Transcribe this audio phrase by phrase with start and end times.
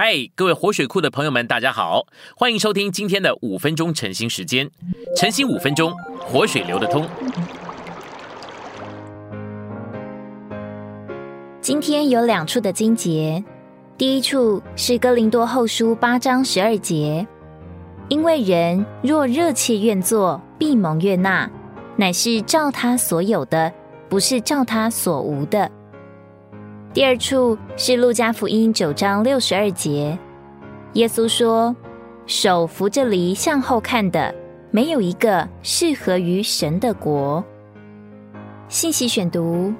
[0.00, 2.06] 嗨，各位活水库的朋友们，大家好，
[2.36, 4.70] 欢迎收听今天的五分钟晨兴时间。
[5.16, 7.04] 晨兴五分钟，活水流得通。
[11.60, 13.42] 今天有两处的经节，
[13.96, 17.26] 第一处是哥林多后书八章十二节，
[18.08, 21.50] 因为人若热切愿做，必蒙悦纳，
[21.96, 23.72] 乃是照他所有的，
[24.08, 25.68] 不是照他所无的。
[26.98, 30.18] 第二处是路加福音九章六十二节，
[30.94, 31.72] 耶稣说
[32.26, 34.34] ：“手扶着犁向后看的，
[34.72, 37.44] 没有一个适合于神的国。”
[38.66, 39.72] 信息选读：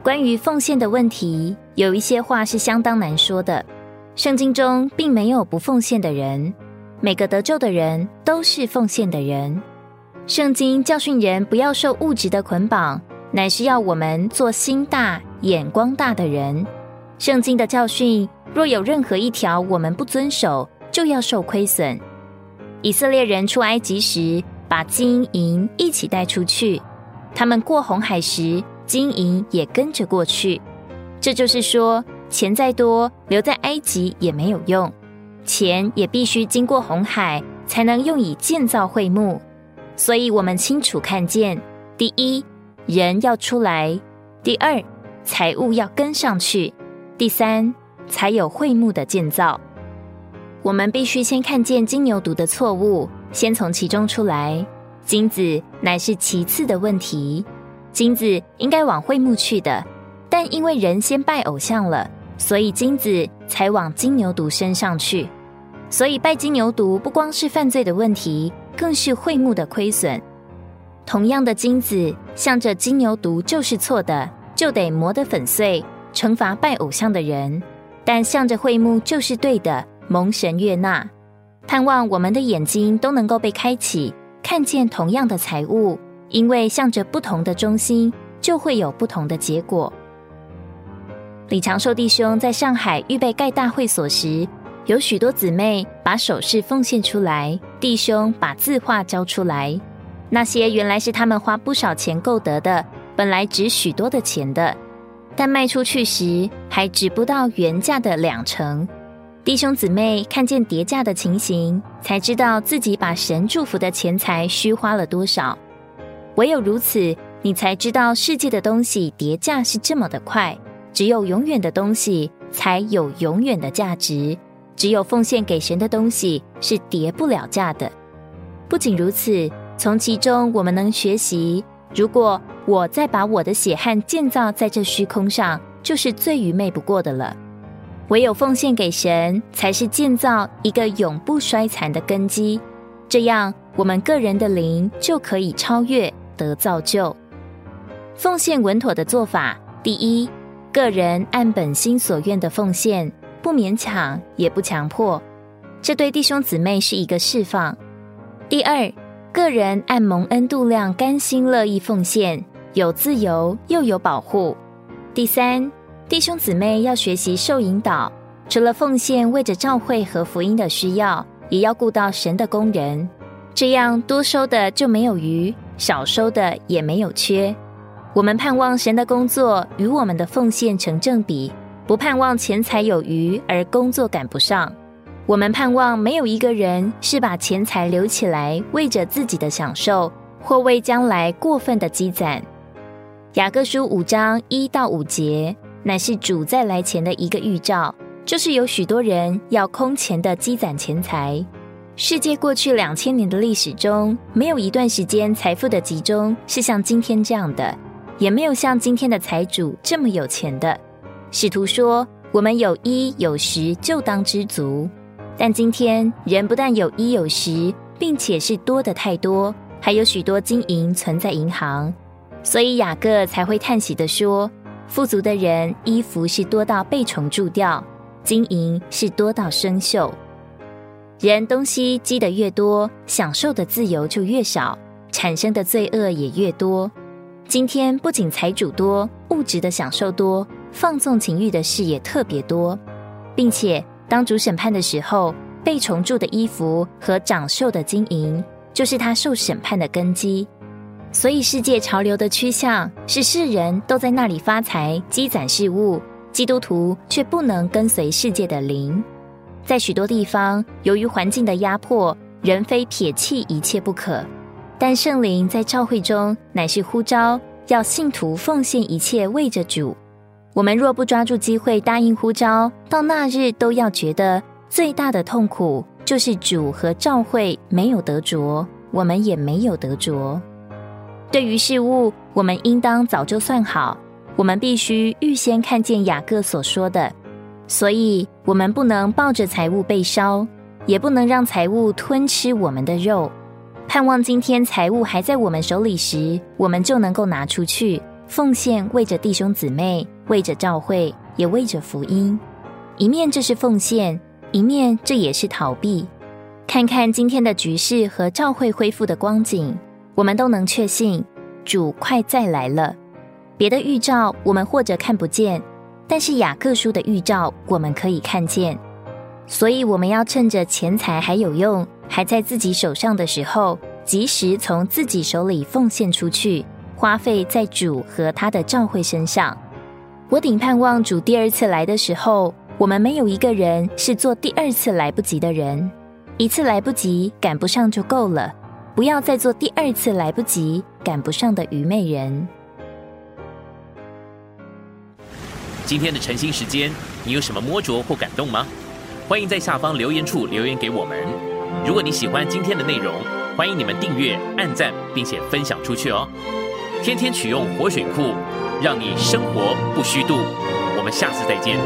[0.00, 3.66] 关于奉献的问题，有一些话是相当难说的。
[4.14, 6.54] 圣经中并没有不奉献的人，
[7.00, 9.60] 每个得救的人都是奉献的人。
[10.28, 13.02] 圣经教训人不要受物质的捆绑。
[13.30, 16.66] 乃是要我们做心大、眼光大的人。
[17.18, 21.98] 圣经的教训，若有任何一条我们不遵守，就要受亏损。
[22.82, 26.80] 以色列人出埃及时，把金银一起带出去；
[27.34, 30.60] 他们过红海时，金银也跟着过去。
[31.20, 34.92] 这就是说，钱再多，留在埃及也没有用，
[35.44, 39.40] 钱也必须经过红海，才能用以建造会幕。
[39.96, 41.60] 所以，我们清楚看见，
[41.96, 42.44] 第一。
[42.86, 44.00] 人要出来，
[44.42, 44.82] 第二，
[45.28, 46.72] 财物要跟上去，
[47.18, 47.74] 第三，
[48.06, 49.60] 才有会幕的建造。
[50.62, 54.64] 我们必须先看见金牛犊的错误，先从其中出来。
[55.04, 57.44] 金子乃是其次的问题，
[57.92, 59.84] 金子应该往会幕去的，
[60.30, 65.28] 但因为人先拜偶像了，所以金子才往金牛犊身上去。
[65.90, 70.20] 所以拜金牛犊不光是犯罪的问题，更是会幕的亏损。
[71.04, 77.62] 同样的金子，向着金牛犊就是错的，就得磨得粉碎，惩罚拜偶像的人；
[78.04, 81.08] 但向着会幕就是对的，蒙神悦纳。
[81.64, 85.96] 盼望我们的眼睛都能够被开启，看见同样的财物，
[86.30, 89.92] 因为向着不同的中心，就会有不同的结果。
[91.50, 94.44] 李长寿弟兄在上海预备盖大会所时，
[94.86, 99.80] 有许多姊妹把首饰奉献出来，弟兄把字画交出来。
[100.28, 102.84] 那些原来是他们花不少钱购得的，
[103.18, 104.76] 本来值许多的钱的，
[105.34, 108.86] 但卖出去时还值不到原价的两成。
[109.42, 115.58] 弟兄姊妹看见叠价的情形，才知道自己把神祝福的钱财虚花了多少。
[116.36, 117.12] 唯有如此，
[117.42, 120.56] 你才知道世界的东西叠价是这么的快。
[120.92, 124.38] 只有永远的东西才有永远的价值，
[124.76, 127.90] 只有奉献给神的东西是叠不了价的。
[128.68, 129.50] 不仅如此。
[129.76, 131.64] 从其中，我们能学习：
[131.94, 137.34] 如果我再把我的血汗建造在这虚空上，就是最愚昧不过的了。
[138.08, 142.60] 唯有奉献给神，才是建造一个永不衰残的根基。
[143.08, 147.16] 这样，我们个人的灵就可以超越得造就。
[148.14, 150.28] 奉献稳妥的做法：第一，
[150.70, 155.22] 个人按本心所愿的奉献，不勉强也不强迫，
[155.80, 157.74] 这对弟兄姊妹是一个释放；
[158.50, 158.92] 第二。
[159.30, 162.42] 个人按蒙恩度量，甘心乐意奉献，
[162.74, 164.56] 有自由又有保护。
[165.14, 165.70] 第三，
[166.08, 168.12] 弟兄姊妹要学习受引导，
[168.48, 173.08] 除了奉献为着教会和福音的需要，也要顾到神的工人，
[173.54, 177.54] 这样多收的就没有余，少收的也没有缺。
[178.14, 181.52] 我们盼望神的工作与我们的奉献成正比，
[181.86, 184.72] 不盼望钱财有余而工作赶不上。
[185.26, 192.42] 我们盼望没有一个人是把钱财留起来为着自己的享受，或为将来过分的积攒。
[193.34, 197.94] 雅各书五章一到五节，乃是主再来前的一个预兆，
[198.24, 201.44] 就是有许多人要空前的积攒钱财。
[201.94, 207.76] 世界过去两千年的历史中，没有一段时间财富的集中是像今天这样的，
[208.16, 210.78] 也没有像今天的财主这么有钱的。
[211.30, 214.88] 使徒说：“我们有一有十，就当知足。”
[215.36, 221.92] 但今天人不但有衣有食，并且是多的太多，还有许多金银存在银行，
[222.48, 224.50] 所以雅各才会叹息的说：
[224.86, 227.84] 富足的人衣服是多到被虫蛀掉，
[228.24, 230.10] 金银是多到生锈。
[231.20, 234.78] 人东西积得越多，享受的自由就越少，
[235.12, 236.90] 产生的罪恶也越多。
[237.46, 242.78] 今天不仅财主多，物质的享受多，放纵情欲的事也特别多，
[243.36, 243.84] 并且。
[244.08, 248.42] 当主审判的时候，被虫蛀的衣服和长锈的金银，
[248.72, 250.48] 就是他受审判的根基。
[251.10, 256.00] 所以，世界潮流的趋向是世人都在那里发财、积攒事物，
[256.32, 259.02] 基督徒却不能跟随世界的灵。
[259.64, 264.24] 在许多地方，由于环境的压迫，人非撇弃一切不可。
[264.78, 269.96] 但圣灵在教会中乃是呼召，要信徒奉献一切为着主。
[270.54, 280.40] 我们若不抓住机会答应呼召，到那日都要觉得最大的痛苦就是主和教会没有得着，我们也没有得着。
[281.30, 283.96] 对于事物，我们应当早就算好。
[284.34, 287.12] 我们必须预先看见雅各所说的，
[287.66, 290.46] 所以我们不能抱着财物被烧，
[290.86, 293.30] 也不能让财物吞吃我们的肉。
[293.88, 302.38] 盼望今天财物还在我们手里时，我们就能够拿出去奉献，为着弟兄姊妹，为着教会，也为着福音。
[302.96, 304.18] 一面这是奉献，
[304.52, 306.06] 一面这也是逃避。
[306.66, 309.76] 看看今天的局势和教会恢复的光景，
[310.18, 311.24] 我们都能确信
[311.64, 312.92] 主快再来了。
[313.56, 315.62] 别的预兆我们或者看不见，
[316.08, 318.76] 但是雅各书的预兆我们可以看见，
[319.46, 326.66] 所以我们要趁着钱财还有用，还在自己手上的时候，及时从自己手里奉献出去，
[326.96, 329.56] 花费在主和他的教会身上。
[330.28, 335.88] 我顶盼望主第二次来的时候，我们没有一个人是做第二次来不及的人，
[336.38, 338.52] 一次来不及赶不上就够了，
[338.98, 342.48] 不要再做第二次来不及赶不上的愚昧人。
[345.86, 346.90] 今天的晨兴时间，
[347.22, 348.66] 你有什么摸着或感动吗？
[349.28, 351.16] 欢迎在下方留言处留言给我们。
[351.86, 353.14] 如果你喜欢今天的内容，
[353.56, 356.26] 欢迎你们订阅、按赞，并且分享出去哦。
[357.00, 358.34] 天天取用活水库，
[358.82, 360.40] 让你生活不虚度。
[360.96, 361.78] 我们下次再见。